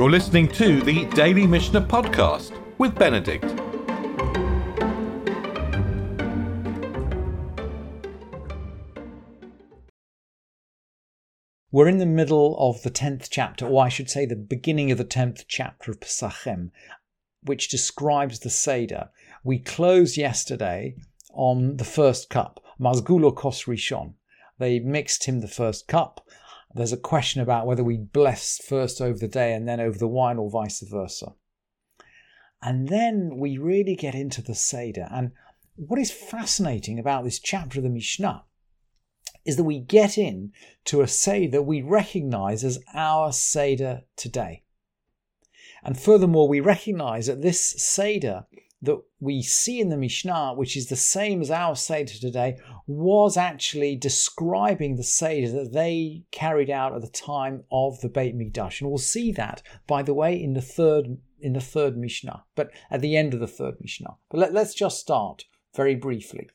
[0.00, 3.44] You're listening to the Daily Mishnah Podcast with Benedict.
[11.70, 14.96] We're in the middle of the 10th chapter, or I should say the beginning of
[14.96, 16.70] the 10th chapter of Pesachim,
[17.42, 19.10] which describes the Seder.
[19.44, 20.96] We closed yesterday
[21.34, 24.14] on the first cup, Mazgulo Kos Rishon.
[24.58, 26.26] They mixed him the first cup.
[26.74, 30.06] There's a question about whether we bless first over the day and then over the
[30.06, 31.34] wine or vice versa.
[32.62, 35.08] And then we really get into the Seder.
[35.10, 35.32] And
[35.74, 38.44] what is fascinating about this chapter of the Mishnah
[39.44, 40.52] is that we get in
[40.84, 44.62] to a Seder we recognize as our Seder today.
[45.82, 48.46] And furthermore, we recognize that this Seder
[48.82, 53.36] that we see in the Mishnah, which is the same as our Seder today, was
[53.36, 58.80] actually describing the Seder that they carried out at the time of the Beit Mikdash.
[58.80, 62.70] And we'll see that, by the way, in the third in the third Mishnah, but
[62.90, 64.16] at the end of the third Mishnah.
[64.30, 66.50] But let, let's just start very briefly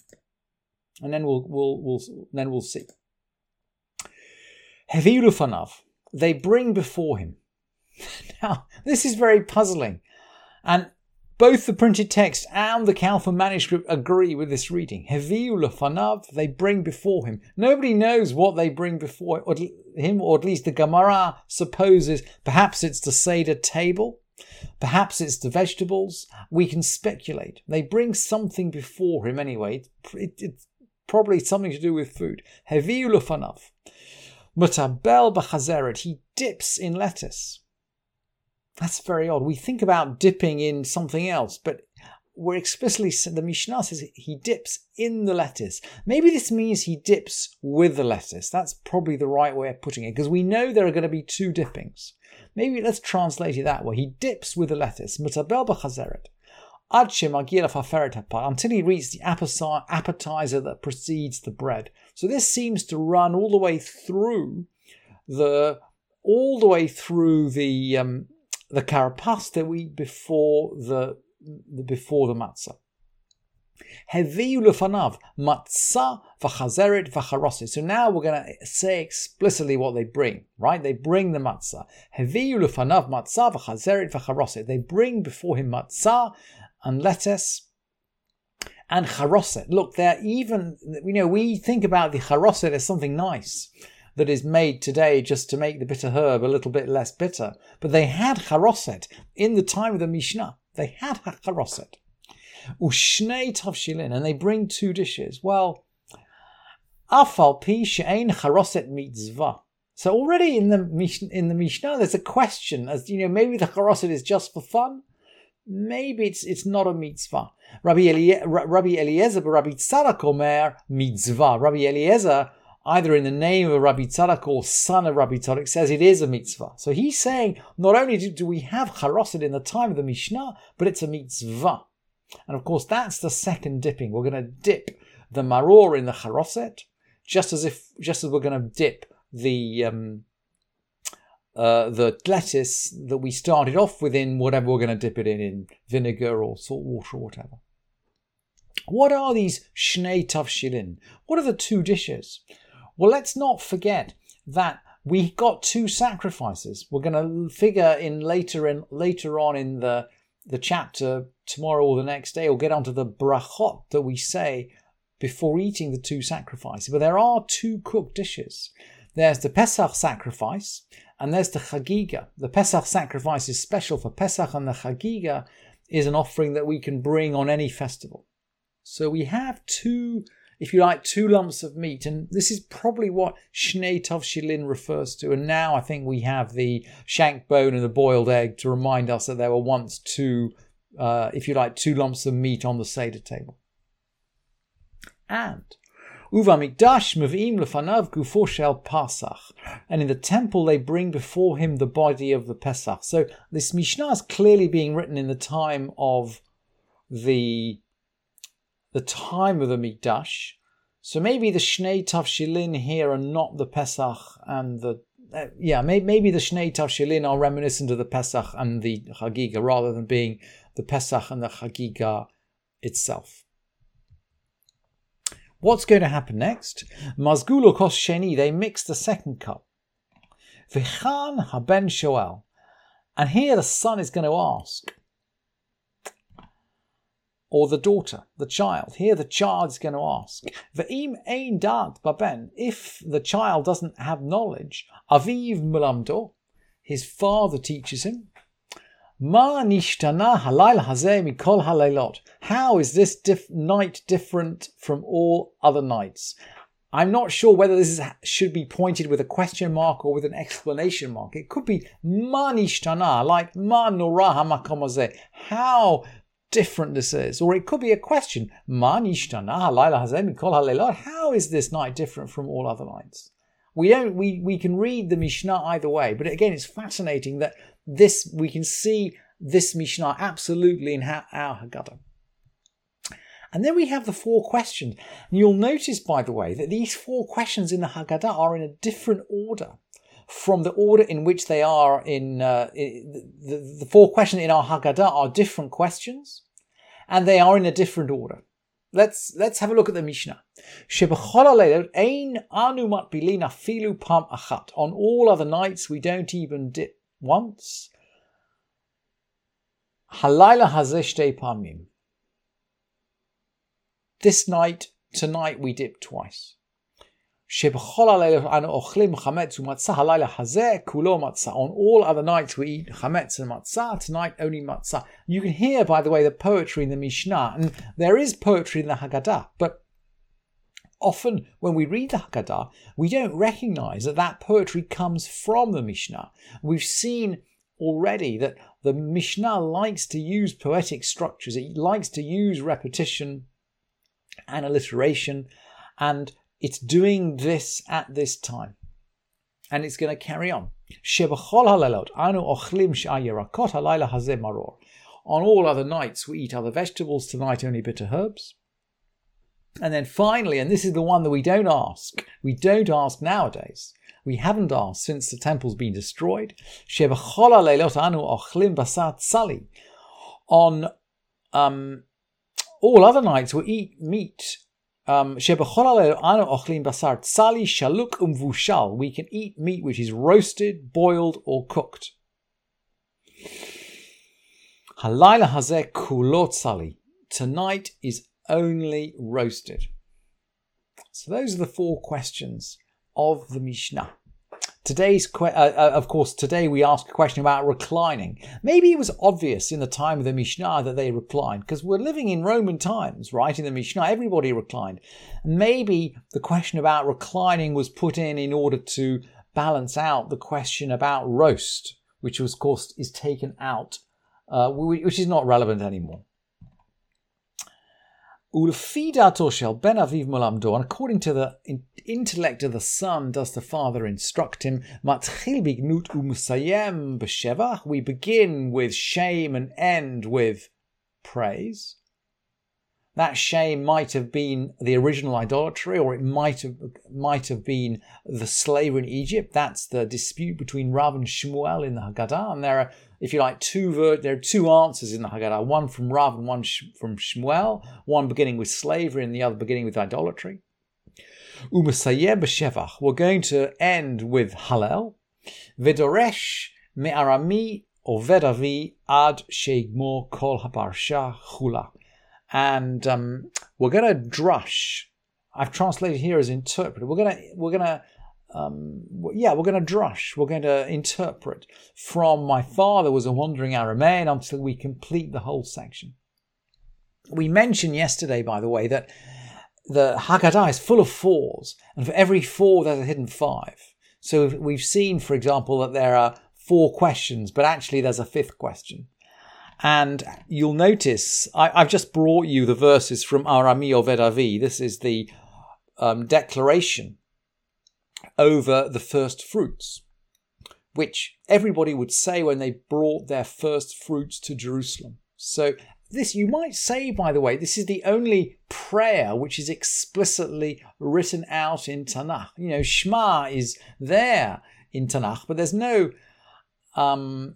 [1.01, 2.85] and then we'll we'll, we'll then we'll see.
[4.93, 5.81] Hevilufanav,
[6.13, 7.37] they bring before him.
[8.43, 10.01] now, this is very puzzling,
[10.63, 10.89] and
[11.37, 15.05] both the printed text and the Kalfa manuscript agree with this reading.
[15.09, 17.41] Heviulafanav, they bring before him.
[17.57, 19.43] Nobody knows what they bring before
[19.95, 24.19] him, or at least the Gemara supposes perhaps it's the Seder table.
[24.79, 26.27] Perhaps it's the vegetables.
[26.49, 27.61] We can speculate.
[27.67, 29.83] They bring something before him anyway.
[30.13, 30.63] It, it,
[31.07, 32.41] probably something to do with food.
[32.69, 33.59] Heviu lefanav.
[34.57, 35.99] Mutabel b'chazeret.
[35.99, 37.59] He dips in lettuce.
[38.77, 39.43] That's very odd.
[39.43, 41.87] We think about dipping in something else, but
[42.35, 45.79] we're explicitly the Mishnah says he dips in the lettuce.
[46.05, 48.49] Maybe this means he dips with the lettuce.
[48.49, 51.09] That's probably the right way of putting it because we know there are going to
[51.09, 52.13] be two dippings.
[52.53, 53.95] Maybe let's translate it that way.
[53.95, 55.17] He dips with the lettuce.
[55.17, 56.25] Mutabel b'chazeret
[56.91, 61.89] until he reaches the appetizer that precedes the bread.
[62.13, 64.65] So this seems to run all the way through
[65.27, 65.79] the
[66.23, 68.27] all the way through the um,
[68.69, 71.17] the karpas that we before the,
[71.85, 72.77] before the matzah.
[74.13, 77.69] Heviu lefanav matzah v'chazeret v'charoset.
[77.69, 80.81] So now we're going to say explicitly what they bring, right?
[80.81, 81.85] They bring the matzah.
[82.17, 84.67] Heviu lefanav matzah v'chazeret v'charoset.
[84.67, 86.33] They bring before him matzah
[86.83, 87.67] and lettuce
[88.89, 89.65] and charoset.
[89.69, 93.69] Look, they're even, you know, we think about the charoset as something nice
[94.15, 97.53] that is made today just to make the bitter herb a little bit less bitter.
[97.79, 100.57] But they had charoset in the time of the Mishnah.
[100.75, 101.95] They had charoset.
[102.81, 105.41] Ushnei tavshilin, and they bring two dishes.
[105.43, 105.85] Well,
[107.11, 109.59] afal pi she'ein charoset mitzvah.
[109.95, 113.57] So already in the Mishnah, in the Mishnah, there's a question as you know, maybe
[113.57, 115.03] the charoset is just for fun
[115.67, 117.49] maybe it's it's not a mitzvah.
[117.83, 121.57] Rabbi, Elie, Rabbi Eliezer, but Rabbi Tzadok Omer mitzvah.
[121.59, 122.51] Rabbi Eliezer,
[122.85, 126.21] either in the name of Rabbi Tzadok or son of Rabbi Tzadok, says it is
[126.21, 126.73] a mitzvah.
[126.77, 130.03] So he's saying not only do, do we have charoset in the time of the
[130.03, 131.81] Mishnah, but it's a mitzvah.
[132.47, 134.11] And of course, that's the second dipping.
[134.11, 134.99] We're going to dip
[135.31, 136.81] the maror in the charoset,
[137.25, 140.23] just as if just as we're going to dip the um,
[141.55, 145.27] uh, the lettuce that we started off with in whatever we're going to dip it
[145.27, 147.57] in, in vinegar or salt water or whatever.
[148.87, 150.97] What are these shnei tavshilin?
[151.25, 152.41] What are the two dishes?
[152.97, 154.13] Well, let's not forget
[154.47, 156.87] that we got two sacrifices.
[156.89, 160.07] We're going to figure in later in later on in the
[160.45, 164.71] the chapter tomorrow or the next day, We'll get onto the brachot that we say
[165.19, 166.89] before eating the two sacrifices.
[166.89, 168.71] But there are two cooked dishes.
[169.15, 170.83] There's the Pesach sacrifice,
[171.19, 172.27] and there's the Chagiga.
[172.37, 175.45] The Pesach sacrifice is special for Pesach, and the Chagiga
[175.89, 178.25] is an offering that we can bring on any festival.
[178.83, 180.25] So we have two,
[180.59, 185.15] if you like, two lumps of meat, and this is probably what Shnei Shilin refers
[185.17, 185.31] to.
[185.31, 189.09] And now I think we have the shank bone and the boiled egg to remind
[189.09, 190.51] us that there were once two,
[190.97, 193.57] uh, if you like, two lumps of meat on the Seder table.
[195.27, 195.63] And
[196.31, 199.37] Uva mikdash mevim lefanav gufo shel Pesach.
[199.89, 203.03] And in the temple they bring before him the body of the Pesach.
[203.03, 206.41] So this Mishnah is clearly being written in the time of
[207.09, 207.79] the
[208.95, 210.53] the time of the Mikdash.
[211.01, 215.01] So maybe the Shnei Tavshilin here are not the Pesach and the
[215.33, 219.61] uh, yeah, maybe, maybe the Shnei Tavshilin are reminiscent of the Pesach and the Chagiga
[219.61, 220.39] rather than being
[220.77, 222.27] the Pesach and the Chagiga
[222.81, 223.43] itself.
[225.59, 226.85] What's going to happen next?
[227.19, 229.65] Mazgulo kos sheni, they mix the second cup.
[230.73, 232.45] Vichan haben shoel.
[233.17, 234.93] And here the son is going to ask,
[237.55, 238.95] or the daughter, the child.
[238.97, 240.43] Here the child is going to ask,
[240.75, 246.33] V'im ein dat baben, if the child doesn't have knowledge, aviv mulamdo,
[246.81, 248.27] his father teaches him,
[249.17, 252.17] Ma nishtana halayla hazeh mikol halaylot.
[252.41, 256.35] How is this night different from all other nights?
[256.91, 260.25] I'm not sure whether this is, should be pointed with a question mark or with
[260.25, 261.37] an exclamation mark.
[261.37, 266.03] It could be ma nishtana, like ma nora hamakom How
[266.55, 267.41] different this is.
[267.41, 268.49] Or it could be a question.
[268.69, 269.05] How
[271.33, 273.31] is this night different from all other nights?
[273.75, 274.15] We don't.
[274.15, 277.55] We we can read the Mishnah either way, but again, it's fascinating that
[277.85, 281.99] this we can see this Mishnah absolutely in our Haggadah.
[283.51, 284.95] And then we have the four questions.
[285.29, 288.61] And you'll notice, by the way, that these four questions in the Haggadah are in
[288.61, 289.73] a different order
[290.27, 294.63] from the order in which they are in, uh, the, the four questions in our
[294.63, 296.43] Haggadah are different questions,
[297.07, 298.43] and they are in a different order.
[298.91, 300.41] Let's let's have a look at the Mishnah.
[304.75, 307.89] On all other nights we don't even dip once.
[310.13, 311.87] Halayla hazeh pamim.
[314.21, 316.55] This night, tonight we dip twice.
[321.51, 323.99] On all other nights we eat chametz and matzah.
[323.99, 325.05] Tonight only matzah.
[325.27, 328.81] You can hear, by the way, the poetry in the Mishnah, and there is poetry
[328.81, 329.83] in the Haggadah, but
[330.99, 335.83] often when we read the Haggadah, we don't recognize that that poetry comes from the
[335.83, 336.31] Mishnah.
[336.63, 337.43] We've seen
[337.79, 343.45] already that the Mishnah likes to use poetic structures, it likes to use repetition
[344.47, 345.45] and alliteration,
[345.99, 346.33] and
[346.65, 348.75] it's doing this at this time.
[349.69, 350.71] And it's going to carry on.
[355.25, 358.55] On all other nights, we eat other vegetables, tonight only bitter herbs.
[359.79, 363.21] And then finally, and this is the one that we don't ask, we don't ask
[363.21, 366.55] nowadays, we haven't asked since the temple's been destroyed.
[370.47, 370.87] On
[371.53, 372.05] um,
[372.81, 374.57] all other nights we eat meat.
[375.07, 375.41] Um, we
[379.11, 382.13] can eat meat which is roasted, boiled, or cooked.
[384.99, 386.97] Halilah Kulot Sali
[387.29, 389.83] tonight is only roasted.
[391.11, 392.77] So those are the four questions
[393.15, 394.09] of the Mishnah.
[394.85, 398.39] Today's, que- uh, uh, of course, today we ask a question about reclining.
[398.61, 401.97] Maybe it was obvious in the time of the Mishnah that they reclined, because we're
[401.97, 403.57] living in Roman times, right?
[403.57, 405.01] In the Mishnah, everybody reclined.
[405.43, 409.21] Maybe the question about reclining was put in in order to
[409.55, 413.97] balance out the question about roast, which, was, of course, is taken out,
[414.49, 416.25] uh, which is not relevant anymore.
[418.55, 421.57] Ben aviv and according to the
[422.05, 424.81] intellect of the son, does the father instruct him.
[425.03, 427.19] Matchil bignut umusayem.
[427.85, 430.69] We begin with shame and end with
[431.21, 431.97] praise.
[433.15, 436.75] That shame might have been the original idolatry, or it might have
[437.13, 439.53] might have been the slavery in Egypt.
[439.53, 442.91] That's the dispute between Rav and Shmuel in the Haggadah, and there are
[443.21, 446.35] if you like, two ver- there are two answers in the Haggadah, one from Rav
[446.35, 446.63] and one
[446.99, 450.59] from Shmuel, one beginning with slavery and the other beginning with idolatry.
[451.71, 453.01] Umasayeh b'shevach.
[453.01, 455.15] We're going to end with Hallel.
[455.79, 461.89] Vidoresh me'arami or vedavi ad sheigmor kol haparsha chula.
[462.55, 465.01] And um, we're going to drush.
[465.53, 467.05] I've translated here as interpreter.
[467.05, 468.01] We're going to we're going to
[468.53, 473.31] um, yeah, we're going to drush, we're going to interpret from my father was a
[473.31, 476.13] wandering Aramean until we complete the whole section.
[477.29, 479.09] We mentioned yesterday, by the way, that
[479.87, 483.75] the Haggadah is full of fours, and for every four there's a hidden five.
[484.21, 488.57] So we've seen, for example, that there are four questions, but actually there's a fifth
[488.57, 489.07] question.
[489.81, 494.59] And you'll notice I, have just brought you the verses from Arami Ovedavi.
[494.59, 495.29] This is the
[495.97, 497.17] um, declaration
[498.37, 500.01] over the first fruits,
[500.93, 505.17] which everybody would say when they brought their first fruits to Jerusalem.
[505.37, 505.73] So,
[506.11, 510.81] this, you might say, by the way, this is the only prayer which is explicitly
[510.99, 512.49] written out in Tanakh.
[512.57, 514.61] You know, Shema is there
[514.93, 516.11] in Tanakh, but there's no,
[516.95, 517.55] um,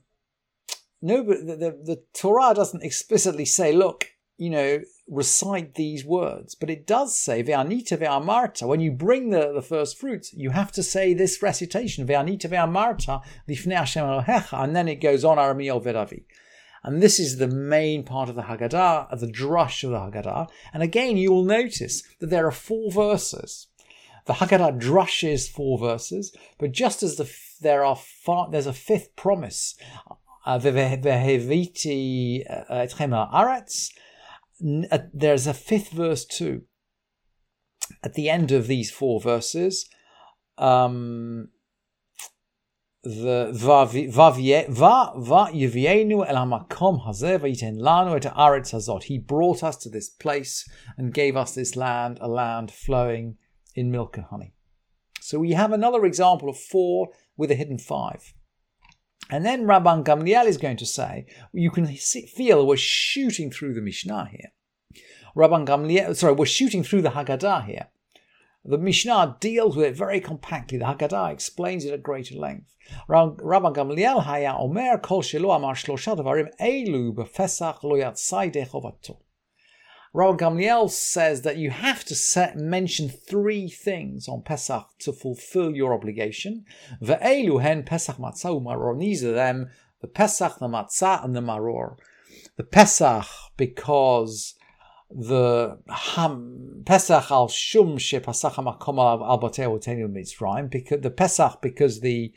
[1.01, 6.55] no, but the, the, the Torah doesn't explicitly say, look, you know, recite these words,
[6.55, 8.67] but it does say ve'anita ve'amarta.
[8.67, 13.21] When you bring the, the first fruits, you have to say this recitation ve'anita ve'amarta
[13.49, 16.23] lifnei Hashem Elohecha, and then it goes on Aramio veravi.
[16.83, 20.47] And this is the main part of the Haggadah, of the drush of the Haggadah.
[20.73, 23.67] And again, you will notice that there are four verses.
[24.25, 27.29] The Haggadah drushes four verses, but just as the,
[27.61, 29.75] there are far, there's a fifth promise,
[30.09, 30.15] uh,
[30.57, 33.91] Veheviti uh, etchem aretz,
[34.91, 36.63] uh, there's a fifth verse too.
[38.03, 39.89] At the end of these four verses,
[40.57, 41.49] um,
[43.03, 43.51] the
[49.03, 53.37] He brought us to this place and gave us this land, a land flowing
[53.75, 54.53] in milk and honey.
[55.21, 58.33] So we have another example of four with a hidden five.
[59.29, 63.75] And then Rabban Gamliel is going to say, you can see, feel we're shooting through
[63.75, 64.51] the Mishnah here.
[65.35, 67.87] Rabban Gamliel, sorry, we're shooting through the Haggadah here.
[68.65, 70.79] The Mishnah deals with it very compactly.
[70.79, 72.75] The Haggadah explains it at greater length.
[73.07, 79.17] Rabban Gamliel haya omer kol shelo amar shlosha dvarim elu lo yatzai.
[80.13, 85.75] Rabban Gamliel says that you have to set, mention three things on Pesach to fulfill
[85.75, 86.65] your obligation.
[87.01, 88.99] Ve'elu hen Pesach matzah umaror.
[88.99, 89.69] These are them,
[90.01, 91.97] the Pesach, the matzah, and the maror.
[92.57, 94.55] The Pesach because
[95.11, 102.01] the ham, Pesach al shum she Pesach hamakom al bateu mitzrayim because the Pesach because
[102.01, 102.33] the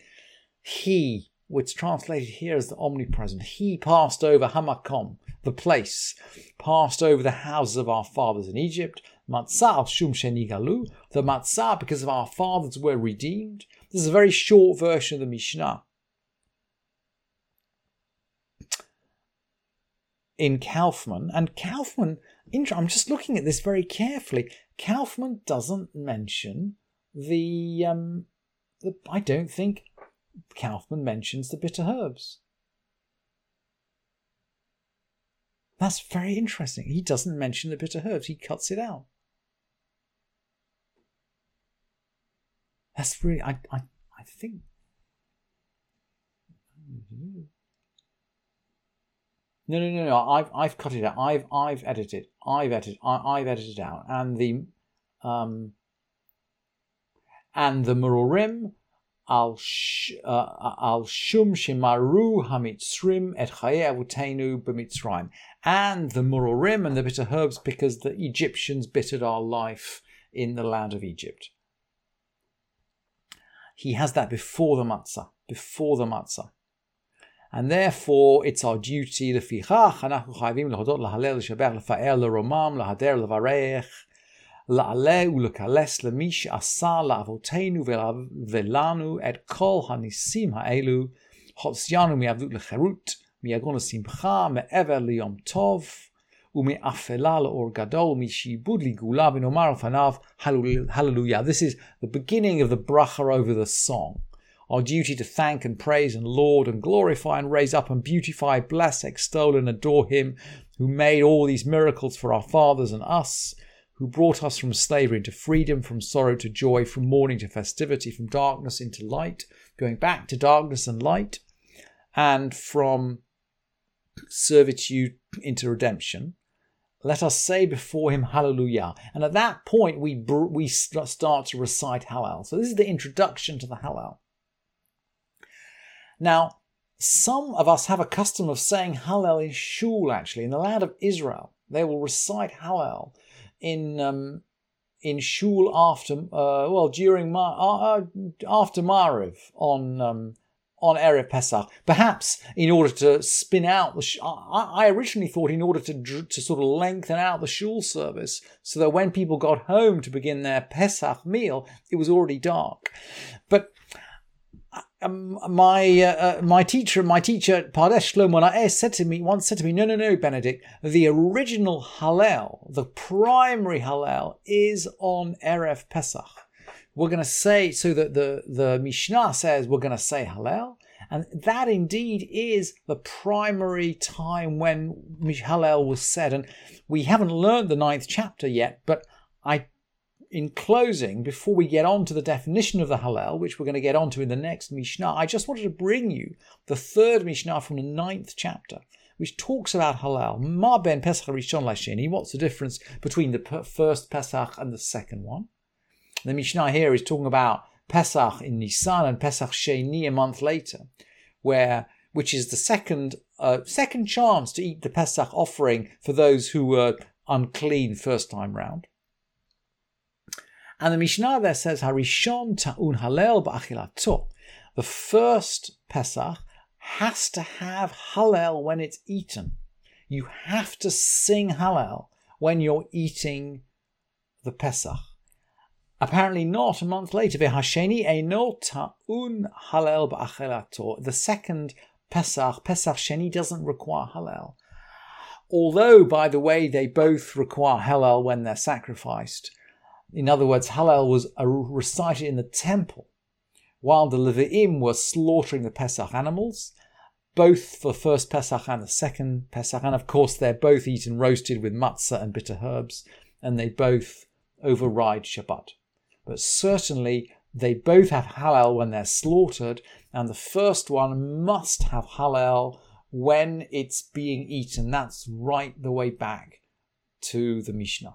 [0.63, 6.15] he which translated here as the omnipresent he passed over hamakom the place,
[6.59, 9.03] passed over the houses of our fathers in Egypt.
[9.29, 13.67] Matzah shum shenigalu, the matzah because of our fathers were redeemed.
[13.91, 15.83] This is a very short version of the Mishnah.
[20.39, 22.19] In Kaufman, and Kaufman,
[22.55, 24.51] I'm just looking at this very carefully.
[24.79, 26.77] Kaufman doesn't mention
[27.15, 28.25] the, um,
[28.81, 29.85] the I don't think
[30.55, 32.39] Kaufman mentions the bitter herbs.
[35.79, 36.85] That's very interesting.
[36.85, 39.07] He doesn't mention the bitter herbs, he cuts it out.
[42.97, 43.79] That's really, I, I,
[44.19, 44.61] I think.
[49.67, 50.17] No, no, no, no.
[50.31, 51.17] I've, I've cut it out.
[51.19, 52.27] I've, I've edited.
[52.47, 52.99] I've edited.
[53.03, 54.05] I, have edited out.
[54.09, 54.67] And the,
[55.27, 55.73] um,
[57.55, 58.82] and the Mururim al uh,
[59.32, 65.30] al shum shimaru hamitzrim et chaye avutenu b'mitzrayim,
[65.66, 70.64] and the murorim and the bitter herbs because the Egyptians bittered our life in the
[70.64, 71.52] land of Egypt.
[73.76, 76.52] He has that before the matzah, before the matzah.
[77.52, 84.06] And therefore, it's our duty, לפיכך, אנחנו חייבים להודות, להלל, לשבח, לפאר, לרומם, להדר, לברך,
[84.70, 87.84] לעלה ולקלס למי שעשה לאבותינו
[88.48, 91.04] ולנו את כל הניסים האלו,
[91.64, 93.12] הוציאנו מעבדות לחירות,
[93.44, 95.86] מיגון לשמחה, מעבר ליום טוב,
[96.56, 101.44] ומאפלה לאור גדול, משעבוד לגאולה, ונאמר לפניו, hallelujah.
[101.44, 104.22] This is the beginning of the bracha over the song.
[104.70, 108.60] Our duty to thank and praise and laud and glorify and raise up and beautify,
[108.60, 110.36] bless, extol and adore Him
[110.78, 113.56] who made all these miracles for our fathers and us,
[113.95, 118.11] who brought us from slavery into freedom, from sorrow to joy, from mourning to festivity,
[118.11, 119.45] from darkness into light,
[119.79, 121.41] going back to darkness and light,
[122.15, 123.19] and from
[124.29, 126.35] servitude into redemption.
[127.05, 128.95] Let us say before him, Hallelujah.
[129.15, 132.47] And at that point, we, we start to recite Hallel.
[132.47, 134.19] So this is the introduction to the Hallel.
[136.21, 136.59] Now,
[136.99, 140.45] some of us have a custom of saying Hallel in Shul, actually.
[140.45, 143.13] In the land of Israel, they will recite Hallel
[143.63, 144.43] in um,
[145.01, 148.03] in shul after uh, well during Mar- uh, uh,
[148.47, 150.35] after Mariv on um,
[150.83, 154.03] on erev Pesach, perhaps in order to spin out the.
[154.03, 157.81] Sh- I, I originally thought in order to to sort of lengthen out the shul
[157.81, 162.39] service, so that when people got home to begin their Pesach meal, it was already
[162.39, 162.91] dark.
[163.49, 163.73] But
[165.03, 169.59] um, my uh, uh, my teacher, my teacher Pardesh Shlomo said to me once said
[169.59, 175.89] to me, no, no, no, Benedict, the original Hallel, the primary Hallel, is on erev
[175.89, 176.25] Pesach.
[176.95, 180.77] We're going to say so that the the Mishnah says we're going to say Hallel,
[181.11, 186.33] and that indeed is the primary time when Hallel was said.
[186.33, 186.47] And
[186.89, 189.07] we haven't learned the ninth chapter yet, but
[189.45, 189.67] I
[190.33, 193.75] in closing, before we get on to the definition of the Hallel, which we're going
[193.75, 196.35] to get onto in the next Mishnah, I just wanted to bring you
[196.69, 198.79] the third Mishnah from the ninth chapter,
[199.19, 200.41] which talks about Hallel.
[200.41, 202.09] Ma ben Pesach Rishon Lasheni.
[202.09, 205.49] What's the difference between the first Pesach and the second one?
[206.25, 210.79] The Mishnah here is talking about Pesach in Nisan and Pesach Sheni a month later,
[211.43, 216.51] where which is the second uh, second chance to eat the Pesach offering for those
[216.51, 216.97] who were
[217.29, 218.87] unclean first time round.
[220.83, 224.27] And the Mishnah there says Harishon ta'un halel ba'achilato.
[224.75, 226.39] The first Pesach
[226.79, 229.53] has to have Hallel when it's eaten.
[230.09, 232.09] You have to sing Hallel
[232.41, 233.63] when you're eating
[234.43, 234.99] the Pesach.
[236.01, 237.39] Apparently not a month later.
[237.39, 241.01] Vehasheni eino ta'un Hallel ba'achelato.
[241.01, 241.75] The second
[242.11, 244.55] Pesach, Pesach Sheni, doesn't require Hallel.
[245.49, 249.53] Although, by the way, they both require Hallel when they're sacrificed.
[250.13, 253.09] In other words, Hallel was recited in the temple
[253.81, 256.73] while the Levi'im were slaughtering the Pesach animals,
[257.35, 259.83] both for first Pesach and the second Pesach.
[259.83, 263.05] And of course, they're both eaten roasted with matzah and bitter herbs,
[263.41, 264.27] and they both
[264.63, 265.69] override Shabbat.
[266.27, 272.07] But certainly, they both have Hallel when they're slaughtered, and the first one must have
[272.07, 274.91] Hallel when it's being eaten.
[274.91, 276.61] That's right the way back
[277.23, 278.15] to the Mishnah.